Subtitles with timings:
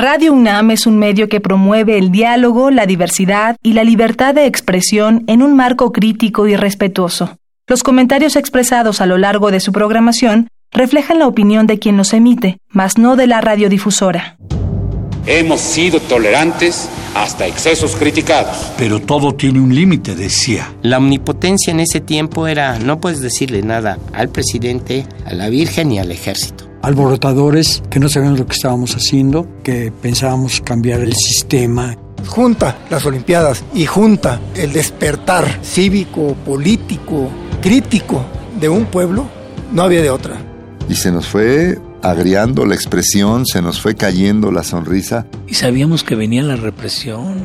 [0.00, 4.46] Radio UNAM es un medio que promueve el diálogo, la diversidad y la libertad de
[4.46, 7.36] expresión en un marco crítico y respetuoso.
[7.66, 12.12] Los comentarios expresados a lo largo de su programación reflejan la opinión de quien los
[12.12, 14.36] emite, mas no de la radiodifusora.
[15.26, 18.70] Hemos sido tolerantes hasta excesos criticados.
[18.78, 20.72] Pero todo tiene un límite, decía.
[20.82, 25.90] La omnipotencia en ese tiempo era no puedes decirle nada al presidente, a la Virgen
[25.90, 31.14] y al ejército alborotadores que no sabíamos lo que estábamos haciendo, que pensábamos cambiar el
[31.14, 31.96] sistema.
[32.26, 37.28] Junta las Olimpiadas y junta el despertar cívico, político,
[37.60, 38.24] crítico
[38.60, 39.26] de un pueblo,
[39.72, 40.36] no había de otra.
[40.88, 45.26] Y se nos fue agriando la expresión, se nos fue cayendo la sonrisa.
[45.46, 47.44] Y sabíamos que venía la represión.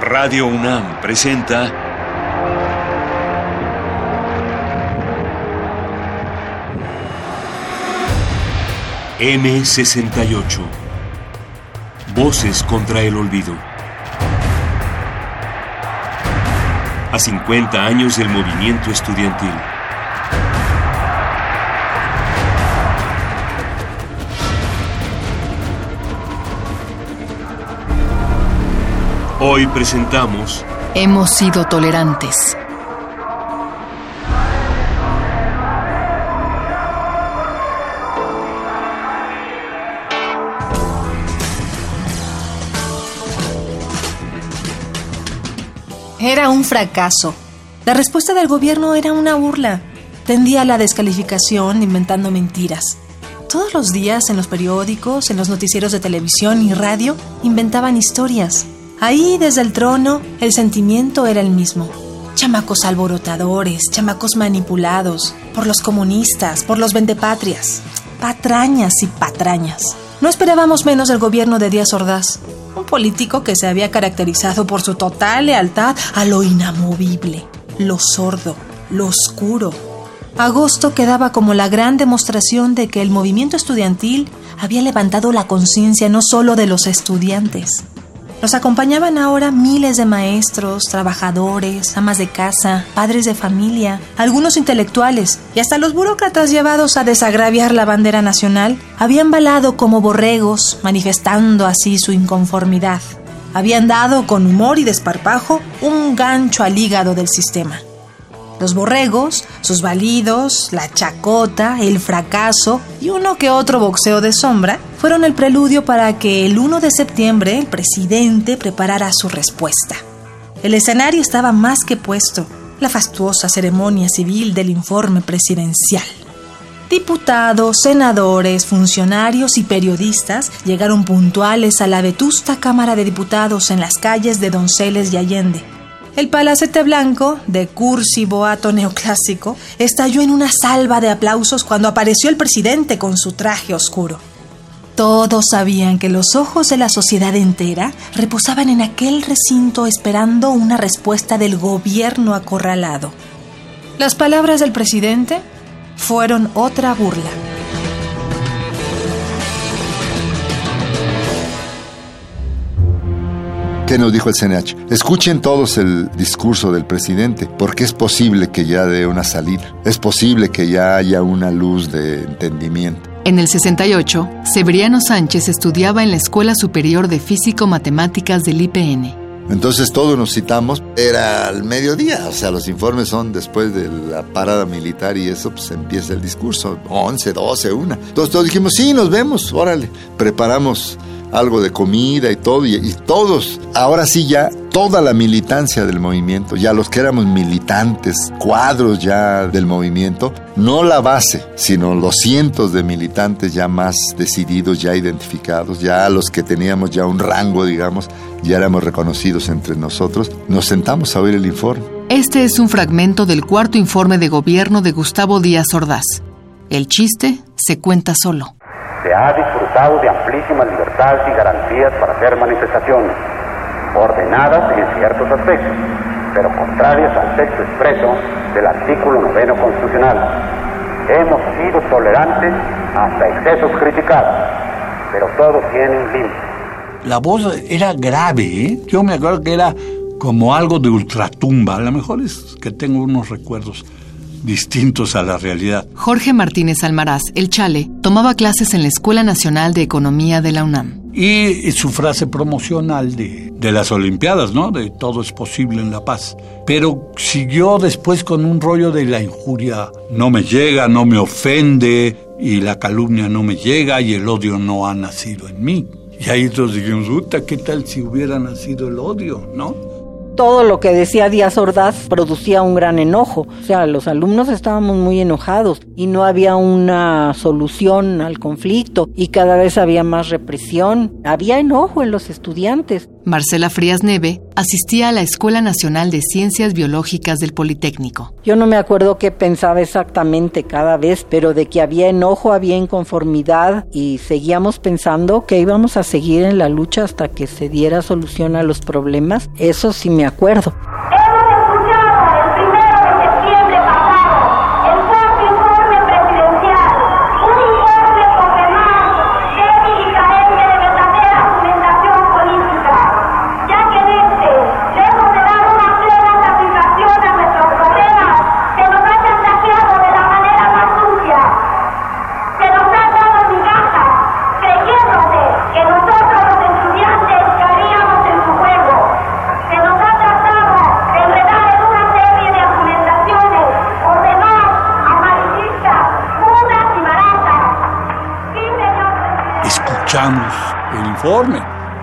[0.00, 1.87] Radio UNAM presenta
[9.18, 10.60] M68.
[12.14, 13.52] Voces contra el olvido.
[17.10, 19.50] A 50 años del movimiento estudiantil.
[29.40, 30.64] Hoy presentamos...
[30.94, 32.56] Hemos sido tolerantes.
[46.28, 47.32] Era un fracaso.
[47.86, 49.80] La respuesta del gobierno era una burla.
[50.26, 52.98] Tendía la descalificación inventando mentiras.
[53.48, 58.66] Todos los días en los periódicos, en los noticieros de televisión y radio, inventaban historias.
[59.00, 61.88] Ahí, desde el trono, el sentimiento era el mismo.
[62.34, 67.80] Chamacos alborotadores, chamacos manipulados, por los comunistas, por los vendepatrias,
[68.20, 69.80] patrañas y patrañas.
[70.20, 72.38] No esperábamos menos del gobierno de Díaz Ordaz
[72.88, 77.46] político que se había caracterizado por su total lealtad a lo inamovible,
[77.78, 78.56] lo sordo,
[78.90, 79.70] lo oscuro.
[80.36, 86.08] Agosto quedaba como la gran demostración de que el movimiento estudiantil había levantado la conciencia
[86.08, 87.84] no solo de los estudiantes,
[88.40, 95.38] nos acompañaban ahora miles de maestros, trabajadores, amas de casa, padres de familia, algunos intelectuales
[95.54, 101.66] y hasta los burócratas llevados a desagraviar la bandera nacional habían balado como borregos, manifestando
[101.66, 103.00] así su inconformidad.
[103.54, 107.80] Habían dado con humor y desparpajo un gancho al hígado del sistema.
[108.60, 114.80] Los borregos, sus balidos, la chacota, el fracaso y uno que otro boxeo de sombra
[114.98, 119.94] fueron el preludio para que el 1 de septiembre el presidente preparara su respuesta.
[120.62, 122.46] El escenario estaba más que puesto,
[122.80, 126.02] la fastuosa ceremonia civil del informe presidencial.
[126.90, 133.94] Diputados, senadores, funcionarios y periodistas llegaron puntuales a la vetusta Cámara de Diputados en las
[133.94, 135.77] calles de Donceles y Allende
[136.18, 142.28] el palacete blanco, de cursi boato neoclásico, estalló en una salva de aplausos cuando apareció
[142.28, 144.18] el presidente con su traje oscuro.
[144.96, 150.76] Todos sabían que los ojos de la sociedad entera reposaban en aquel recinto esperando una
[150.76, 153.12] respuesta del gobierno acorralado.
[153.96, 155.40] Las palabras del presidente
[155.94, 157.57] fueron otra burla.
[163.88, 164.76] ¿Qué nos dijo el CNH?
[164.90, 169.96] Escuchen todos el discurso del presidente, porque es posible que ya dé una salida, es
[169.96, 173.08] posible que ya haya una luz de entendimiento.
[173.24, 179.14] En el 68, Severiano Sánchez estudiaba en la Escuela Superior de Físico-Matemáticas del IPN.
[179.48, 184.22] Entonces todos nos citamos, era al mediodía, o sea, los informes son después de la
[184.22, 187.94] parada militar y eso, pues empieza el discurso, 11, 12, 1.
[187.94, 190.98] Entonces todos dijimos, sí, nos vemos, órale, preparamos
[191.32, 196.56] algo de comida y todo, y, todos, ahora sí ya toda la militancia del movimiento,
[196.56, 202.72] ya los que éramos militantes, cuadros ya del movimiento, no la base, sino los cientos
[202.72, 208.08] de militantes ya más decididos, ya identificados, ya los que teníamos ya un rango, digamos,
[208.42, 211.84] ya éramos reconocidos entre nosotros, nos sentamos a oír el informe.
[212.08, 216.04] Este es un fragmento del cuarto informe de gobierno de Gustavo Díaz Ordaz.
[216.70, 218.54] El chiste se cuenta solo
[219.02, 223.12] se ha disfrutado de amplísimas libertades y garantías para hacer manifestaciones,
[223.94, 225.72] ordenadas en ciertos aspectos,
[226.34, 228.16] pero contrarias al texto expreso
[228.52, 230.18] del artículo noveno constitucional.
[231.08, 232.52] Hemos sido tolerantes
[232.96, 234.34] hasta excesos criticados,
[235.12, 236.34] pero todo tiene un límite.
[237.04, 238.80] La voz era grave, ¿eh?
[238.88, 239.72] Yo me acuerdo que era
[240.18, 241.76] como algo de ultratumba.
[241.76, 243.86] A lo mejor es que tengo unos recuerdos
[244.44, 245.86] distintos a la realidad.
[245.94, 250.64] Jorge Martínez Almaraz, el Chale, tomaba clases en la Escuela Nacional de Economía de la
[250.64, 251.02] UNAM.
[251.12, 254.70] Y su frase promocional de, de las Olimpiadas, ¿no?
[254.70, 256.36] De todo es posible en la paz.
[256.66, 259.90] Pero siguió después con un rollo de la injuria.
[260.12, 264.58] No me llega, no me ofende, y la calumnia no me llega, y el odio
[264.58, 265.86] no ha nacido en mí.
[266.20, 269.74] Y ahí todos dijimos, puta, ¿qué tal si hubiera nacido el odio, no?
[270.38, 273.48] Todo lo que decía Díaz Ordaz producía un gran enojo.
[273.60, 279.28] O sea, los alumnos estábamos muy enojados y no había una solución al conflicto y
[279.28, 281.20] cada vez había más represión.
[281.24, 283.10] Había enojo en los estudiantes.
[283.28, 288.32] Marcela Frías Neve asistía a la Escuela Nacional de Ciencias Biológicas del Politécnico.
[288.42, 292.76] Yo no me acuerdo qué pensaba exactamente cada vez, pero de que había enojo, había
[292.76, 298.02] inconformidad y seguíamos pensando que íbamos a seguir en la lucha hasta que se diera
[298.02, 299.50] solución a los problemas.
[299.58, 300.74] Eso sí me acuerdo.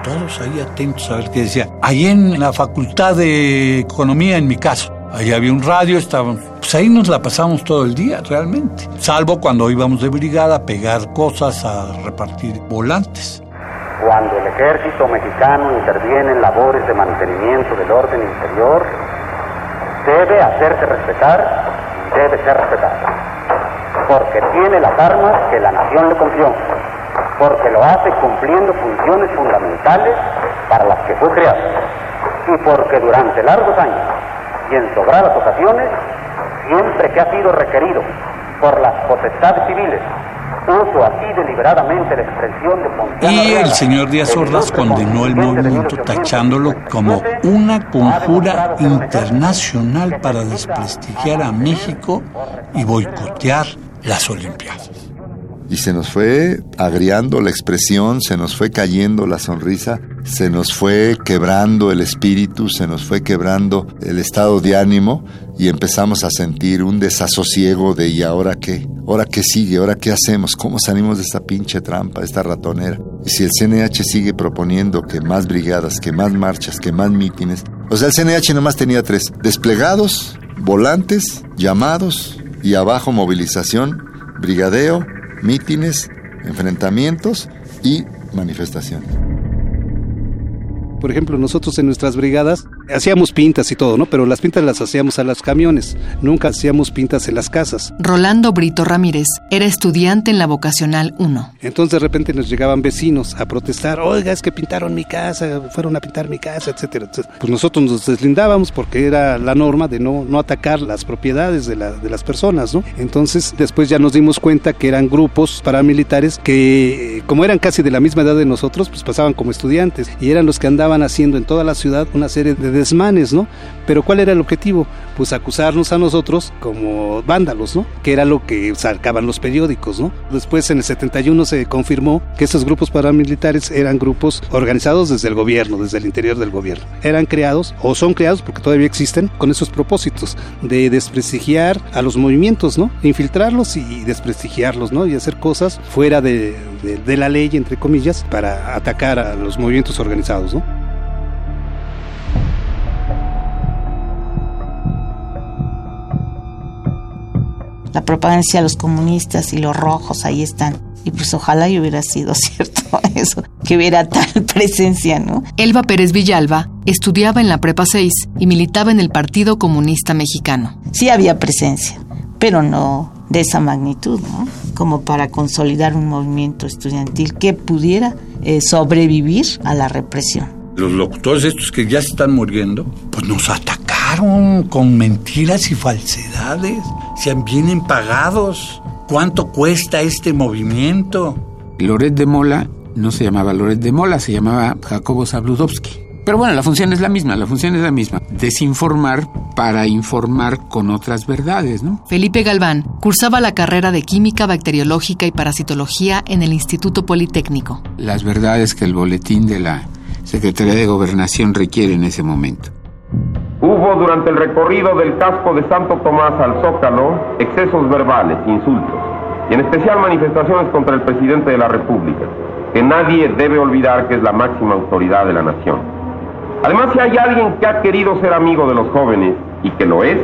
[0.04, 1.70] Todos ahí atentos a ver qué decía.
[1.82, 6.76] Ahí en la Facultad de Economía, en mi caso, ahí había un radio, estaban, pues
[6.76, 8.90] ahí nos la pasamos todo el día, realmente.
[9.00, 13.42] Salvo cuando íbamos de brigada a pegar cosas, a repartir volantes.
[14.06, 18.86] Cuando el ejército mexicano interviene en labores de mantenimiento del orden interior,
[20.06, 21.72] debe hacerse respetar
[22.12, 22.98] y debe ser respetado,
[24.10, 26.54] porque tiene las armas que la nación le confió
[27.40, 30.16] porque lo hace cumpliendo funciones fundamentales
[30.70, 31.60] para las que fue creado.
[32.48, 34.02] Y porque durante largos años
[34.72, 35.90] y en sobradas ocasiones,
[36.68, 38.02] siempre que ha sido requerido
[38.62, 40.02] por las potestades civiles,
[40.68, 42.82] uso así deliberadamente la expresión
[43.22, 50.44] de Y el señor Díaz Ordaz condenó el movimiento tachándolo como una conjura internacional para
[50.44, 52.24] desprestigiar a México
[52.74, 53.66] y boicotear
[54.04, 55.05] las Olimpiadas
[55.70, 60.74] y se nos fue agriando la expresión, se nos fue cayendo la sonrisa, se nos
[60.74, 65.26] fue quebrando el espíritu, se nos fue quebrando el estado de ánimo
[65.58, 68.88] y empezamos a sentir un desasosiego de ¿y ahora qué?
[69.08, 69.78] ¿Ahora qué sigue?
[69.78, 70.56] ¿Ahora qué hacemos?
[70.56, 73.00] ¿Cómo salimos de esta pinche trampa, de esta ratonera?
[73.26, 77.64] Y si el CNH sigue proponiendo que más brigadas, que más marchas, que más mítines,
[77.90, 84.04] o sea, el CNH nomás tenía tres, desplegados, volantes, llamados y abajo movilización,
[84.42, 85.06] brigadeo
[85.46, 86.10] mítines,
[86.44, 87.50] enfrentamientos
[87.84, 88.04] y
[88.34, 89.10] manifestaciones.
[91.00, 94.06] Por ejemplo, nosotros en nuestras brigadas hacíamos pintas y todo, ¿no?
[94.06, 97.94] Pero las pintas las hacíamos a los camiones, nunca hacíamos pintas en las casas.
[98.00, 101.54] Rolando Brito Ramírez era estudiante en la vocacional 1.
[101.62, 105.96] Entonces de repente nos llegaban vecinos a protestar, oiga, es que pintaron mi casa, fueron
[105.96, 107.10] a pintar mi casa, etcétera,
[107.40, 111.76] Pues nosotros nos deslindábamos porque era la norma de no, no atacar las propiedades de,
[111.76, 112.84] de las personas, ¿no?
[112.98, 117.92] Entonces después ya nos dimos cuenta que eran grupos paramilitares que, como eran casi de
[117.92, 121.38] la misma edad de nosotros, pues pasaban como estudiantes y eran los que andaban haciendo
[121.38, 123.48] en toda la ciudad una serie de desmanes, ¿no?
[123.88, 124.88] Pero ¿cuál era el objetivo?
[125.18, 127.86] Pues acusarnos a nosotros como vándalos, ¿no?
[128.04, 130.12] Que era lo que sacaban los periódicos, ¿no?
[130.32, 135.36] Después en el 71 se confirmó que esos grupos paramilitares eran grupos organizados desde el
[135.36, 136.86] gobierno, desde el interior del gobierno.
[137.04, 142.18] Eran creados o son creados porque todavía existen con esos propósitos de desprestigiar a los
[142.18, 142.92] movimientos, ¿no?
[143.04, 145.06] Infiltrarlos y desprestigiarlos, ¿no?
[145.08, 150.00] Y hacer cosas fuera de, de la ley, entre comillas, para atacar a los movimientos
[150.00, 150.85] organizados, ¿no?
[157.96, 160.78] La propaganda a los comunistas y los rojos ahí están.
[161.06, 165.44] Y pues ojalá y hubiera sido cierto eso, que hubiera tal presencia, ¿no?
[165.56, 170.78] Elba Pérez Villalba estudiaba en la Prepa 6 y militaba en el Partido Comunista Mexicano.
[170.92, 171.98] Sí había presencia,
[172.38, 174.46] pero no de esa magnitud, ¿no?
[174.74, 180.50] Como para consolidar un movimiento estudiantil que pudiera eh, sobrevivir a la represión.
[180.76, 183.50] Los locutores estos que ya están muriendo, pues nos
[184.70, 186.84] con mentiras y falsedades
[187.18, 188.82] sean vienen pagados.
[189.08, 191.38] ¿Cuánto cuesta este movimiento?
[191.80, 196.00] Loret de Mola no se llamaba Loret de Mola, se llamaba Jacobo Zabludowski.
[196.26, 198.22] Pero bueno, la función es la misma, la función es la misma.
[198.32, 202.04] Desinformar para informar con otras verdades, ¿no?
[202.08, 207.84] Felipe Galván cursaba la carrera de Química Bacteriológica y Parasitología en el Instituto Politécnico.
[207.98, 209.88] Las verdades que el boletín de la
[210.24, 212.75] Secretaría de Gobernación requiere en ese momento.
[213.76, 218.96] Hubo durante el recorrido del casco de Santo Tomás al Zócalo excesos verbales, insultos,
[219.50, 222.24] y en especial manifestaciones contra el presidente de la República,
[222.74, 225.80] que nadie debe olvidar que es la máxima autoridad de la nación.
[226.64, 230.06] Además, si hay alguien que ha querido ser amigo de los jóvenes y que lo
[230.06, 230.20] es,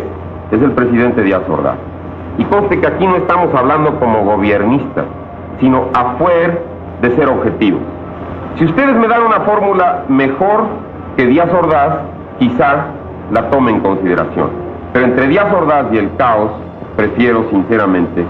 [0.52, 1.76] es el presidente Díaz Ordaz.
[2.38, 5.04] Y conste que aquí no estamos hablando como gobiernistas,
[5.60, 6.58] sino afuera
[7.02, 7.82] de ser objetivos.
[8.56, 10.68] Si ustedes me dan una fórmula mejor
[11.18, 12.00] que Díaz Ordaz,
[12.40, 13.01] quizás
[13.32, 14.50] la tome en consideración.
[14.94, 16.52] Pero entre Díaz Ordaz y el caos,
[16.96, 18.26] prefiero sinceramente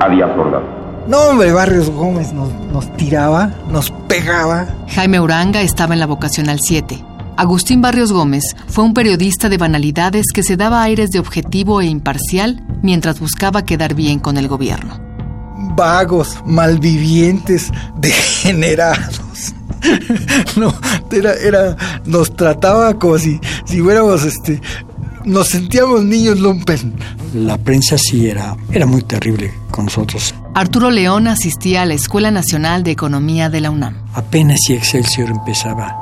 [0.00, 0.62] a Díaz Ordaz.
[1.06, 4.66] No, hombre, Barrios Gómez nos, nos tiraba, nos pegaba.
[4.88, 10.24] Jaime Uranga estaba en la vocacional 7 Agustín Barrios Gómez fue un periodista de banalidades
[10.34, 14.98] que se daba aires de objetivo e imparcial mientras buscaba quedar bien con el gobierno.
[15.76, 19.54] Vagos, malvivientes, degenerados.
[20.56, 20.74] No,
[21.12, 24.60] era, era, nos trataba como si, si fuéramos, este,
[25.24, 26.94] nos sentíamos niños lumpen.
[27.34, 30.34] La prensa sí era, era muy terrible con nosotros.
[30.54, 33.96] Arturo León asistía a la Escuela Nacional de Economía de la UNAM.
[34.14, 35.94] Apenas si Excelsior empezaba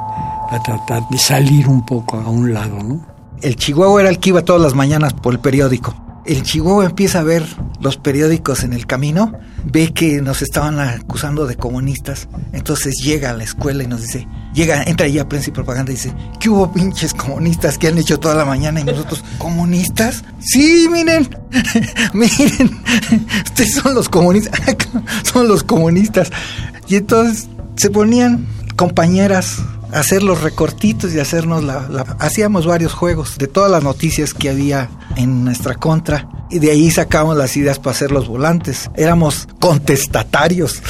[0.50, 3.04] a tratar de salir un poco a un lado, ¿no?
[3.42, 5.94] El Chihuahua era el que iba todas las mañanas por el periódico.
[6.26, 7.44] El Chihuahua empieza a ver
[7.80, 9.32] los periódicos en el camino,
[9.64, 14.26] ve que nos estaban acusando de comunistas, entonces llega a la escuela y nos dice,
[14.52, 17.98] llega, entra allá a prensa y propaganda y dice, ¿qué hubo pinches comunistas que han
[17.98, 20.24] hecho toda la mañana y nosotros, ¿comunistas?
[20.40, 21.28] Sí, miren,
[22.12, 22.80] miren,
[23.44, 24.60] ustedes son los comunistas,
[25.22, 26.30] son los comunistas.
[26.88, 29.58] Y entonces se ponían compañeras
[29.96, 31.78] hacer los recortitos y hacernos la,
[32.18, 36.90] Hacíamos varios juegos de todas las noticias que había en nuestra contra y de ahí
[36.90, 38.90] sacamos las ideas para hacer los volantes.
[38.96, 40.82] Éramos contestatarios.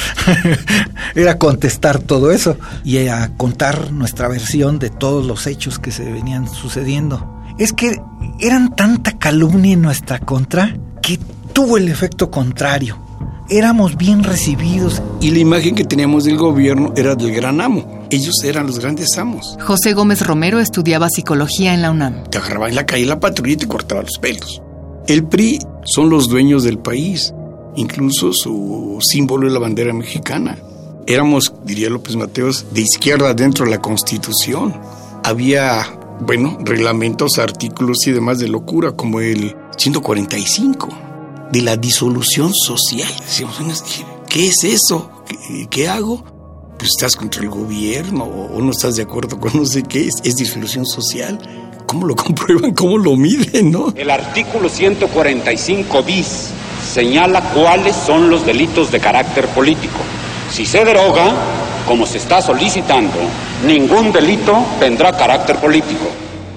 [1.15, 6.03] Era contestar todo eso y a contar nuestra versión de todos los hechos que se
[6.11, 7.43] venían sucediendo.
[7.57, 7.99] Es que
[8.39, 11.19] eran tanta calumnia en nuestra contra que
[11.53, 13.06] tuvo el efecto contrario
[13.49, 15.01] éramos bien recibidos.
[15.21, 18.05] Y la imagen que teníamos del gobierno era del gran amo.
[18.09, 19.57] Ellos eran los grandes amos.
[19.61, 22.23] José Gómez Romero estudiaba psicología en la UNAM.
[22.29, 24.61] Te agarraba en la calle la patrulla y te cortaba los pelos.
[25.07, 27.33] El PRI son los dueños del país.
[27.75, 30.57] Incluso su símbolo es la bandera mexicana.
[31.05, 34.73] Éramos, diría López Mateos, de izquierda dentro de la Constitución.
[35.23, 35.85] Había,
[36.21, 41.06] bueno, reglamentos, artículos y demás de locura, como el 145
[41.51, 43.09] de la disolución social.
[43.19, 43.83] Decíamos,
[44.29, 45.11] ¿qué es eso?
[45.69, 46.23] ¿Qué, hago?
[46.77, 50.15] Pues estás contra el gobierno o no estás de acuerdo con no sé qué, es,
[50.23, 51.39] es disolución social.
[51.85, 52.73] ¿Cómo lo comprueban?
[52.73, 53.71] ¿Cómo lo miden?
[53.71, 53.93] ¿no?
[53.95, 56.49] El artículo 145 bis
[56.93, 59.99] señala cuáles son los delitos de carácter político.
[60.51, 61.33] Si se deroga,
[61.87, 63.17] como se está solicitando,
[63.65, 66.05] ningún delito tendrá carácter político.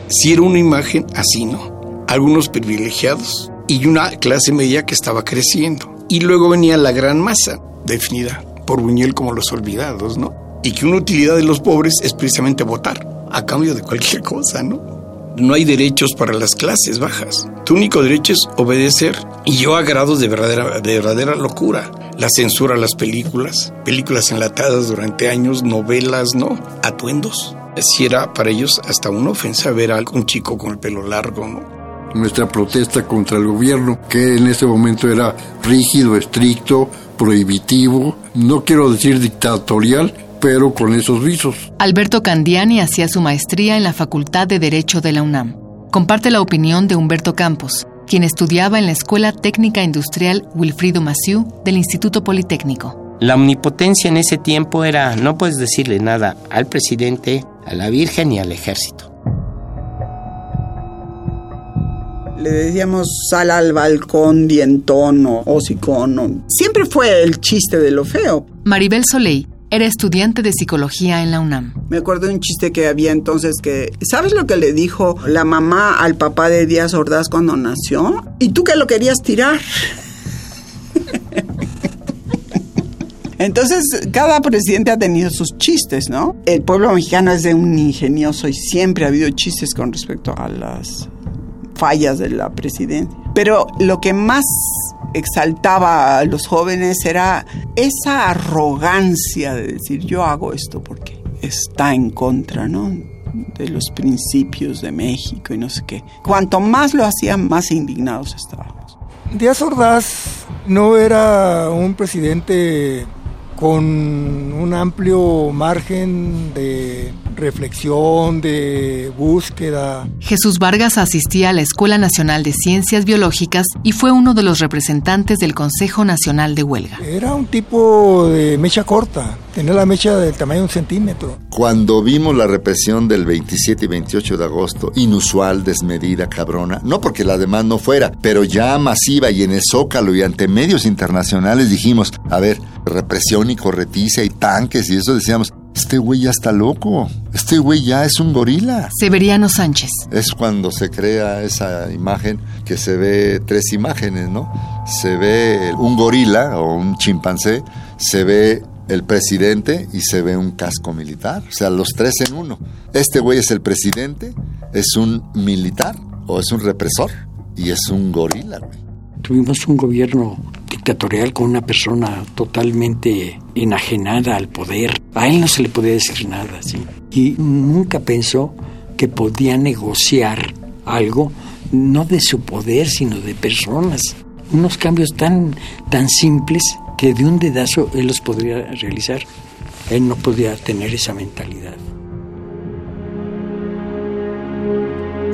[0.09, 2.05] Si era una imagen así, ¿no?
[2.09, 5.95] Algunos privilegiados y una clase media que estaba creciendo.
[6.09, 10.35] Y luego venía la gran masa, definida por Buñuel como los olvidados, ¿no?
[10.65, 14.65] Y que una utilidad de los pobres es precisamente votar, a cambio de cualquier cosa,
[14.65, 15.35] ¿no?
[15.37, 17.49] No hay derechos para las clases bajas.
[17.65, 19.17] Tu único derecho es obedecer.
[19.45, 21.93] Y yo a grados de verdadera, de verdadera locura.
[22.19, 26.59] La censura a las películas, películas enlatadas durante años, novelas, ¿no?
[26.83, 27.55] Atuendos.
[27.77, 31.47] Si era para ellos hasta una ofensa ver a algún chico con el pelo largo,
[31.47, 31.80] ¿no?
[32.15, 38.91] Nuestra protesta contra el gobierno, que en ese momento era rígido, estricto, prohibitivo, no quiero
[38.91, 41.73] decir dictatorial, pero con esos visos.
[41.79, 45.57] Alberto Candiani hacía su maestría en la Facultad de Derecho de la UNAM.
[45.91, 51.47] Comparte la opinión de Humberto Campos, quien estudiaba en la Escuela Técnica Industrial Wilfrido Massieu
[51.65, 53.19] del Instituto Politécnico.
[53.21, 58.33] La omnipotencia en ese tiempo era, no puedes decirle nada al presidente, a la Virgen
[58.33, 59.10] y al ejército.
[62.41, 66.45] Le decíamos sal al balcón, dientón o hocicón.
[66.49, 68.47] Siempre fue el chiste de lo feo.
[68.65, 71.75] Maribel Soleil era estudiante de psicología en la UNAM.
[71.89, 75.45] Me acuerdo de un chiste que había entonces que, ¿sabes lo que le dijo la
[75.45, 78.25] mamá al papá de Díaz Ordaz cuando nació?
[78.39, 79.61] ¿Y tú que lo querías tirar?
[83.39, 86.37] Entonces, cada presidente ha tenido sus chistes, ¿no?
[86.45, 90.47] El pueblo mexicano es de un ingenioso y siempre ha habido chistes con respecto a
[90.47, 91.09] las
[91.81, 93.19] fallas de la presidencia.
[93.35, 94.45] Pero lo que más
[95.15, 97.45] exaltaba a los jóvenes era
[97.75, 102.91] esa arrogancia de decir yo hago esto porque está en contra, ¿no?
[103.33, 106.03] de los principios de México y no sé qué.
[106.25, 108.99] Cuanto más lo hacían, más indignados estábamos.
[109.33, 113.07] Díaz Ordaz no era un presidente
[113.55, 120.09] con un amplio margen de reflexión, de búsqueda.
[120.21, 124.59] Jesús Vargas asistía a la Escuela Nacional de Ciencias Biológicas y fue uno de los
[124.59, 126.99] representantes del Consejo Nacional de Huelga.
[127.05, 131.39] Era un tipo de mecha corta, tenía la mecha del tamaño de un centímetro.
[131.51, 137.25] Cuando vimos la represión del 27 y 28 de agosto, inusual, desmedida, cabrona, no porque
[137.25, 141.71] la demás no fuera, pero ya masiva y en el Zócalo y ante medios internacionales
[141.71, 146.53] dijimos, a ver, represión y corretiza y tanques y eso decíamos, este güey ya está
[146.53, 147.09] loco.
[147.33, 148.89] Este güey ya es un gorila.
[148.99, 149.91] Severiano Sánchez.
[150.11, 154.53] Es cuando se crea esa imagen que se ve tres imágenes, ¿no?
[154.87, 157.63] Se ve un gorila o un chimpancé,
[157.97, 161.43] se ve el presidente y se ve un casco militar.
[161.49, 162.59] O sea, los tres en uno.
[162.93, 164.35] Este güey es el presidente,
[164.73, 165.97] es un militar
[166.27, 167.11] o es un represor
[167.57, 168.79] y es un gorila, güey.
[169.23, 170.37] Tuvimos un gobierno
[170.81, 174.99] dictatorial con una persona totalmente enajenada al poder.
[175.15, 176.79] A él no se le podía decir nada, ¿sí?
[177.11, 178.55] Y nunca pensó
[178.97, 180.55] que podía negociar
[180.87, 181.33] algo,
[181.71, 184.01] no de su poder, sino de personas.
[184.53, 185.55] Unos cambios tan,
[185.91, 186.63] tan simples
[186.97, 189.21] que de un dedazo él los podría realizar.
[189.91, 191.77] Él no podía tener esa mentalidad.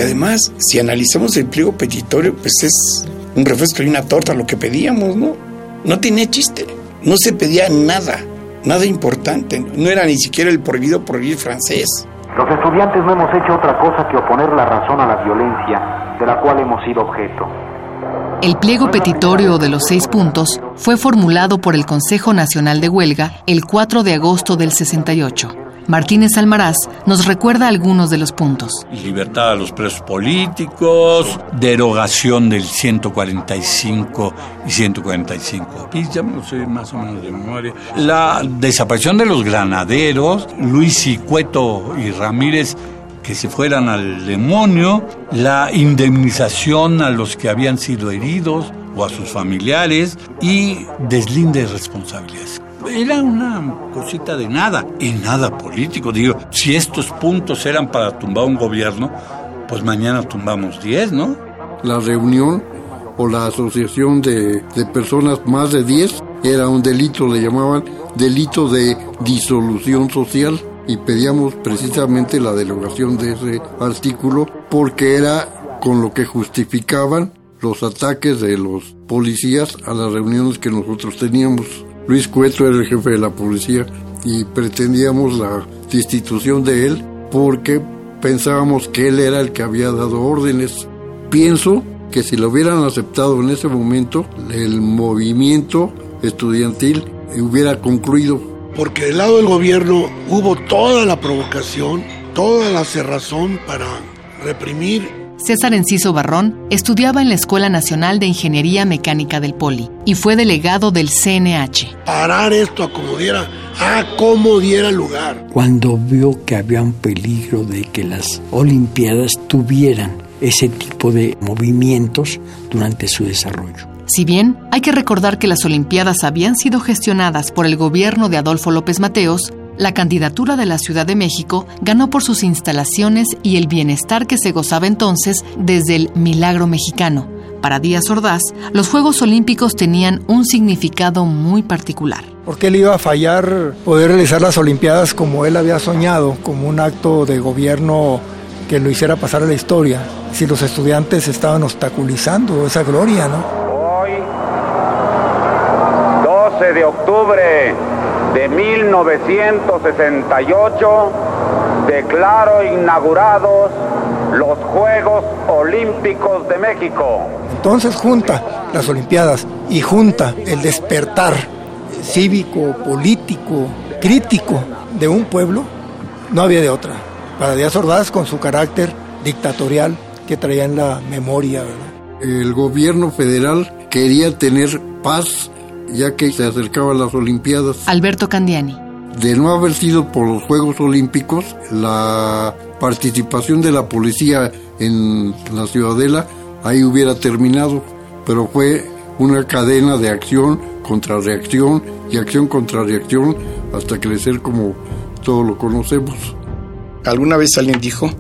[0.00, 3.06] Además, si analizamos el pliego petitorio, pues es
[3.37, 5.37] un refresco y una torta lo que pedíamos, ¿no?
[5.85, 6.66] No tenía chiste,
[7.02, 8.19] no se pedía nada,
[8.64, 11.87] nada importante, no era ni siquiera el prohibido prohibir francés.
[12.37, 16.26] Los estudiantes no hemos hecho otra cosa que oponer la razón a la violencia de
[16.26, 17.47] la cual hemos sido objeto.
[18.43, 23.33] El pliego petitorio de los seis puntos fue formulado por el Consejo Nacional de Huelga
[23.47, 25.65] el 4 de agosto del 68.
[25.88, 26.76] Martínez Almaraz
[27.07, 28.87] nos recuerda algunos de los puntos.
[28.93, 34.35] Libertad a los presos políticos, derogación del 145
[34.66, 37.75] y 145 y ya me lo sé más o menos de memoria.
[37.97, 42.77] La desaparición de los granaderos, Luis y Cueto y Ramírez
[43.22, 49.09] que se fueran al demonio, la indemnización a los que habían sido heridos o a
[49.09, 56.12] sus familiares y deslinde de responsabilidades era una cosita de nada y nada político.
[56.12, 59.11] Digo, si estos puntos eran para tumbar un gobierno,
[59.68, 61.37] pues mañana tumbamos 10, ¿no?
[61.83, 62.62] La reunión
[63.16, 68.68] o la asociación de, de personas más de 10 era un delito, le llamaban delito
[68.68, 76.12] de disolución social y pedíamos precisamente la derogación de ese artículo porque era con lo
[76.12, 81.66] que justificaban los ataques de los policías a las reuniones que nosotros teníamos.
[82.07, 83.85] Luis Cueto era el jefe de la policía
[84.25, 87.81] y pretendíamos la destitución de él porque
[88.21, 90.87] pensábamos que él era el que había dado órdenes.
[91.31, 95.92] Pienso que si lo hubieran aceptado en ese momento, el movimiento
[96.23, 97.05] estudiantil
[97.37, 98.40] hubiera concluido.
[98.77, 103.87] Porque del lado del gobierno hubo toda la provocación, toda la cerrazón para
[104.45, 110.16] reprimir César Enciso Barrón estudiaba en la Escuela Nacional de Ingeniería Mecánica del Poli y
[110.16, 111.98] fue delegado del CNH.
[112.04, 115.46] Parar esto a como diera, a como diera lugar.
[115.52, 122.40] Cuando vio que había un peligro de que las Olimpiadas tuvieran ese tipo de movimientos
[122.68, 123.87] durante su desarrollo.
[124.06, 128.38] Si bien hay que recordar que las Olimpiadas habían sido gestionadas por el gobierno de
[128.38, 133.56] Adolfo López Mateos, la candidatura de la Ciudad de México ganó por sus instalaciones y
[133.56, 137.28] el bienestar que se gozaba entonces desde el milagro mexicano.
[137.60, 142.24] Para Díaz Ordaz, los Juegos Olímpicos tenían un significado muy particular.
[142.44, 146.78] Porque él iba a fallar poder realizar las Olimpiadas como él había soñado, como un
[146.78, 148.20] acto de gobierno
[148.68, 150.00] que lo hiciera pasar a la historia.
[150.32, 153.44] Si los estudiantes estaban obstaculizando esa gloria, ¿no?
[153.72, 154.10] Hoy,
[156.24, 157.74] 12 de octubre
[158.37, 161.12] de 1968
[161.87, 163.70] declaro inaugurados
[164.35, 167.31] los Juegos Olímpicos de México.
[167.57, 171.33] Entonces junta las Olimpiadas y junta el despertar
[172.03, 173.68] cívico, político,
[174.03, 174.62] crítico
[175.01, 175.64] de un pueblo,
[176.31, 176.92] no había de otra.
[177.38, 178.92] Para Díaz Ordaz con su carácter
[179.25, 179.96] dictatorial
[180.29, 181.64] que traía en la memoria.
[182.20, 185.51] El gobierno federal quería tener paz
[185.92, 187.87] ya que se acercaban las Olimpiadas.
[187.87, 188.77] Alberto Candiani.
[189.20, 195.66] De no haber sido por los Juegos Olímpicos, la participación de la policía en la
[195.66, 196.27] Ciudadela
[196.62, 197.83] ahí hubiera terminado,
[198.27, 198.85] pero fue
[199.18, 203.37] una cadena de acción contra reacción y acción contra reacción
[203.72, 204.75] hasta crecer como
[205.25, 206.16] todos lo conocemos.
[207.05, 208.11] Alguna vez alguien dijo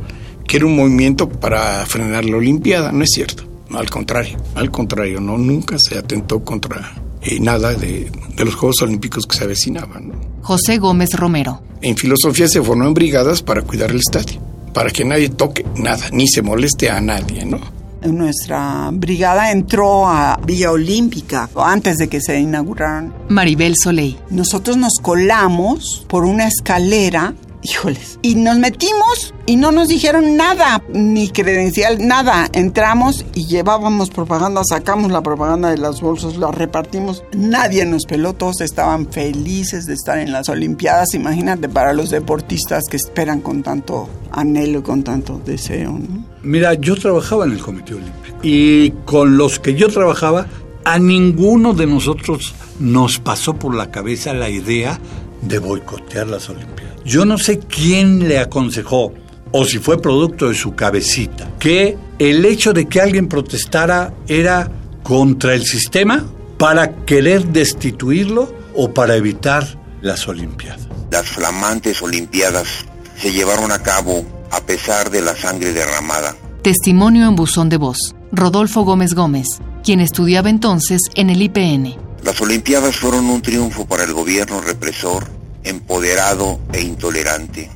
[0.46, 3.42] que era un movimiento para frenar la Olimpiada, no es cierto,
[3.74, 6.94] al contrario, al contrario, no, nunca se atentó contra
[7.26, 10.08] eh, nada de, de, los Juegos Olímpicos que se avecinaban.
[10.08, 10.14] ¿no?
[10.42, 11.62] José Gómez Romero.
[11.82, 14.40] En filosofía se formó en brigadas para cuidar el estadio,
[14.72, 17.58] para que nadie toque nada, ni se moleste a nadie, ¿no?
[18.02, 23.12] Nuestra brigada entró a Villa Olímpica antes de que se inauguraran.
[23.28, 24.18] Maribel Soleil.
[24.30, 27.34] Nosotros nos colamos por una escalera
[27.70, 28.18] híjoles.
[28.22, 32.48] Y nos metimos y no nos dijeron nada, ni credencial, nada.
[32.52, 37.24] Entramos y llevábamos propaganda, sacamos la propaganda de las bolsas, la repartimos.
[37.32, 41.14] Nadie nos peló, todos estaban felices de estar en las Olimpiadas.
[41.14, 45.98] Imagínate para los deportistas que esperan con tanto anhelo con tanto deseo.
[46.42, 50.46] Mira, yo trabajaba en el Comité Olímpico y con los que yo trabajaba,
[50.84, 55.00] a ninguno de nosotros nos pasó por la cabeza la idea
[55.42, 56.96] de boicotear las Olimpiadas.
[57.04, 59.12] Yo no sé quién le aconsejó,
[59.52, 64.70] o si fue producto de su cabecita, que el hecho de que alguien protestara era
[65.02, 66.24] contra el sistema
[66.58, 69.66] para querer destituirlo o para evitar
[70.02, 70.88] las Olimpiadas.
[71.10, 76.34] Las flamantes Olimpiadas se llevaron a cabo a pesar de la sangre derramada.
[76.62, 78.14] Testimonio en buzón de voz.
[78.32, 79.46] Rodolfo Gómez Gómez,
[79.84, 82.05] quien estudiaba entonces en el IPN.
[82.24, 85.24] Las Olimpiadas fueron un triunfo para el gobierno represor,
[85.64, 87.70] empoderado e intolerante.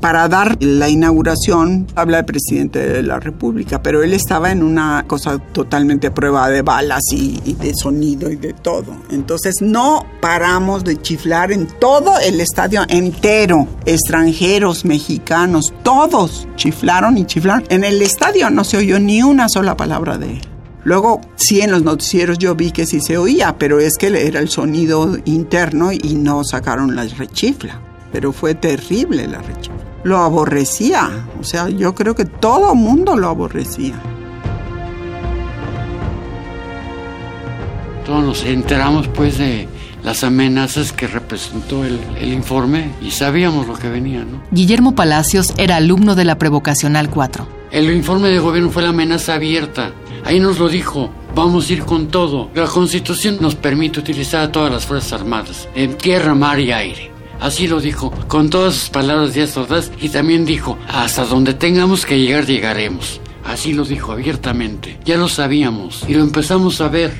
[0.00, 5.04] Para dar la inauguración habla el presidente de la República, pero él estaba en una
[5.06, 8.96] cosa totalmente a prueba de balas y, y, de sonido y de todo.
[9.10, 13.68] Entonces no paramos de chiflar en todo el estadio entero.
[13.84, 17.64] Extranjeros, mexicanos, todos chiflaron y chiflaron.
[17.68, 20.40] En el estadio no se oyó ni una sola palabra de él.
[20.84, 24.40] Luego, sí, en los noticieros yo vi que sí se oía, pero es que era
[24.40, 27.80] el sonido interno y no sacaron la rechifla.
[28.12, 29.78] Pero fue terrible la rechifla.
[30.02, 34.00] Lo aborrecía, o sea, yo creo que todo mundo lo aborrecía.
[38.06, 39.68] Todos nos enteramos pues de
[40.02, 44.42] las amenazas que representó el, el, informe y sabíamos lo que venía, ¿no?
[44.50, 47.46] Guillermo Palacios era alumno de la Prevocacional 4.
[47.70, 49.92] El informe de gobierno fue la amenaza abierta.
[50.24, 51.10] Ahí nos lo dijo.
[51.34, 52.50] Vamos a ir con todo.
[52.54, 57.10] La Constitución nos permite utilizar a todas las Fuerzas Armadas, en tierra, mar y aire.
[57.40, 62.04] Así lo dijo, con todas sus palabras y sordas, y también dijo, hasta donde tengamos
[62.04, 63.20] que llegar, llegaremos.
[63.44, 64.98] Así lo dijo abiertamente.
[65.04, 67.12] Ya lo sabíamos y lo empezamos a ver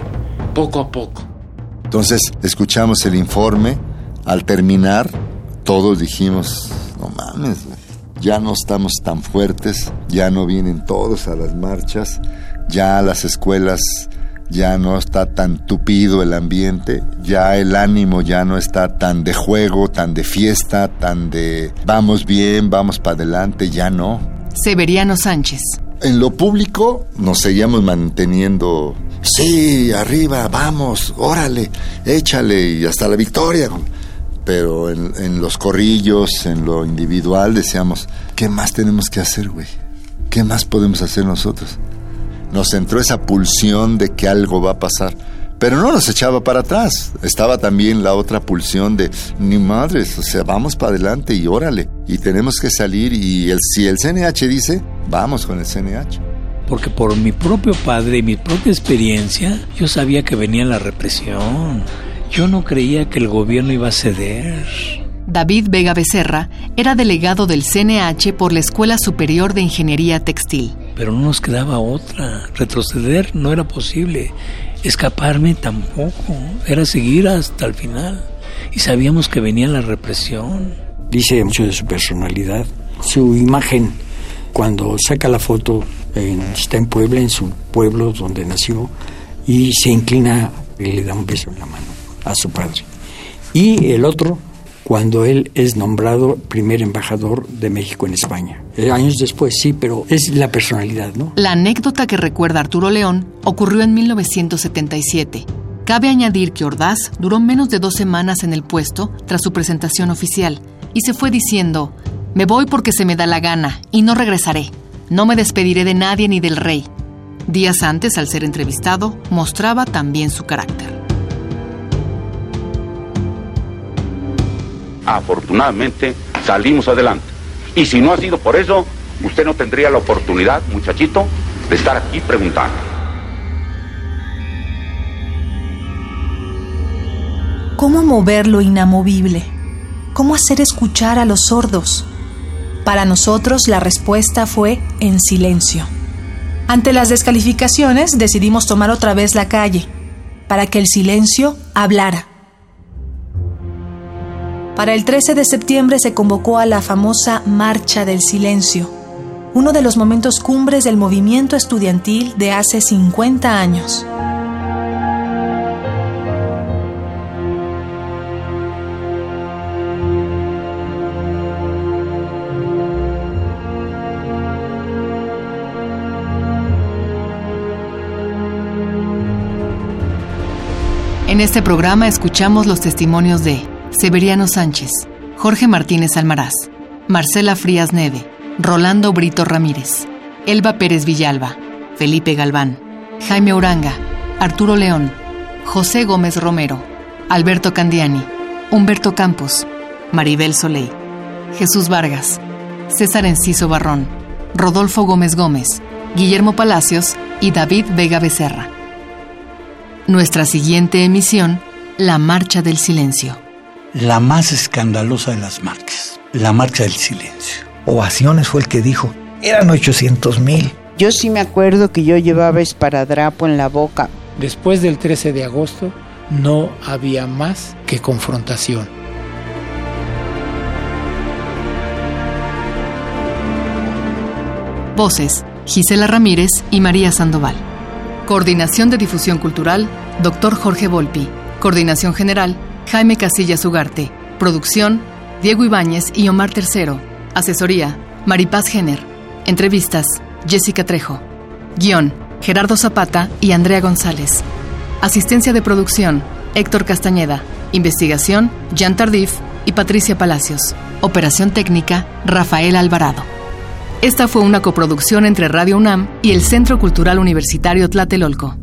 [0.55, 1.30] poco a poco.
[1.91, 3.77] Entonces escuchamos el informe,
[4.25, 5.11] al terminar
[5.65, 7.65] todos dijimos, no mames,
[8.21, 12.21] ya no estamos tan fuertes, ya no vienen todos a las marchas,
[12.69, 13.81] ya las escuelas
[14.51, 19.35] ya no está tan tupido el ambiente, ya el ánimo ya no está tan de
[19.35, 24.21] juego, tan de fiesta, tan de vamos bien, vamos para adelante, ya no.
[24.55, 25.61] Severiano Sánchez.
[26.03, 31.71] En lo público nos seguíamos manteniendo, sí, arriba, vamos, órale,
[32.05, 33.69] échale y hasta la victoria.
[34.45, 39.67] Pero en, los corrillos, en lo individual, decíamos, ¿qué más tenemos que hacer, güey?
[40.29, 41.79] ¿Qué más podemos hacer nosotros?
[42.53, 45.17] nos entró esa pulsión de que algo va a pasar.
[45.59, 47.13] Pero no nos echaba para atrás.
[47.23, 51.89] Estaba también la otra pulsión de, ni madres, o sea, vamos para adelante y órale.
[52.07, 56.19] Y tenemos que salir y el, si el CNH dice, vamos con el CNH.
[56.71, 61.83] Porque por mi propio padre y mi propia experiencia, yo sabía que venía la represión.
[62.31, 64.65] Yo no creía que el gobierno iba a ceder.
[65.27, 70.73] David Vega Becerra era delegado del CNH por la Escuela Superior de Ingeniería Textil.
[70.95, 72.47] Pero no nos quedaba otra.
[72.55, 74.33] Retroceder no era posible.
[74.85, 76.37] Escaparme tampoco.
[76.69, 78.25] Era seguir hasta el final.
[78.73, 80.73] Y sabíamos que venía la represión.
[81.11, 82.65] Dice mucho de su personalidad,
[83.03, 83.93] su imagen.
[84.53, 88.89] Cuando saca la foto, en, está en Puebla, en su pueblo donde nació,
[89.47, 91.87] y se inclina y le da un beso en la mano
[92.25, 92.83] a su padre.
[93.53, 94.39] Y el otro
[94.91, 98.61] cuando él es nombrado primer embajador de México en España.
[98.93, 101.33] Años después, sí, pero es la personalidad, ¿no?
[101.37, 105.47] La anécdota que recuerda Arturo León ocurrió en 1977.
[105.85, 110.11] Cabe añadir que Ordaz duró menos de dos semanas en el puesto tras su presentación
[110.11, 110.61] oficial
[110.93, 111.93] y se fue diciendo,
[112.35, 114.71] me voy porque se me da la gana y no regresaré.
[115.11, 116.87] No me despediré de nadie ni del rey.
[117.47, 121.01] Días antes, al ser entrevistado, mostraba también su carácter.
[125.17, 127.25] afortunadamente salimos adelante.
[127.75, 128.87] Y si no ha sido por eso,
[129.23, 131.27] usted no tendría la oportunidad, muchachito,
[131.69, 132.77] de estar aquí preguntando.
[137.77, 139.43] ¿Cómo mover lo inamovible?
[140.13, 142.05] ¿Cómo hacer escuchar a los sordos?
[142.85, 145.87] Para nosotros la respuesta fue en silencio.
[146.67, 149.87] Ante las descalificaciones decidimos tomar otra vez la calle,
[150.49, 152.27] para que el silencio hablara.
[154.77, 158.91] Para el 13 de septiembre se convocó a la famosa Marcha del Silencio,
[159.53, 164.07] uno de los momentos cumbres del movimiento estudiantil de hace 50 años.
[181.31, 184.91] En este programa escuchamos los testimonios de Severiano Sánchez,
[185.37, 186.53] Jorge Martínez Almaraz,
[187.07, 190.09] Marcela Frías Neve, Rolando Brito Ramírez,
[190.47, 191.57] Elba Pérez Villalba,
[191.95, 192.81] Felipe Galván,
[193.29, 193.93] Jaime Uranga,
[194.41, 195.13] Arturo León,
[195.65, 196.83] José Gómez Romero,
[197.29, 198.25] Alberto Candiani,
[198.73, 199.69] Humberto Campos,
[200.11, 200.91] Maribel Soleil,
[201.57, 202.41] Jesús Vargas,
[202.89, 204.09] César Enciso Barrón,
[204.57, 205.81] Rodolfo Gómez Gómez,
[206.17, 208.80] Guillermo Palacios y David Vega Becerra.
[210.11, 211.61] Nuestra siguiente emisión,
[211.97, 213.39] La Marcha del Silencio.
[213.95, 217.65] La más escandalosa de las marchas, la Marcha del Silencio.
[217.87, 220.73] Ovaciones fue el que dijo, eran 800 mil.
[220.99, 224.09] Yo sí me acuerdo que yo llevaba esparadrapo en la boca.
[224.41, 225.93] Después del 13 de agosto
[226.29, 228.89] no había más que confrontación.
[234.97, 237.70] Voces, Gisela Ramírez y María Sandoval.
[238.31, 239.89] Coordinación de Difusión Cultural,
[240.23, 240.55] Dr.
[240.55, 241.29] Jorge Volpi.
[241.59, 242.57] Coordinación General,
[242.89, 244.13] Jaime Casillas Ugarte.
[244.39, 245.01] Producción,
[245.43, 247.01] Diego Ibáñez y Omar Tercero.
[247.35, 249.01] Asesoría, Maripaz Jenner.
[249.47, 250.07] Entrevistas,
[250.47, 251.21] Jessica Trejo.
[251.77, 254.45] Guión, Gerardo Zapata y Andrea González.
[255.01, 256.23] Asistencia de producción,
[256.55, 257.43] Héctor Castañeda.
[257.73, 259.33] Investigación, Jan Tardif
[259.67, 260.77] y Patricia Palacios.
[261.01, 263.40] Operación técnica, Rafael Alvarado.
[264.03, 268.57] Esta fue una coproducción entre Radio UNAM y el Centro Cultural Universitario Tlatelolco.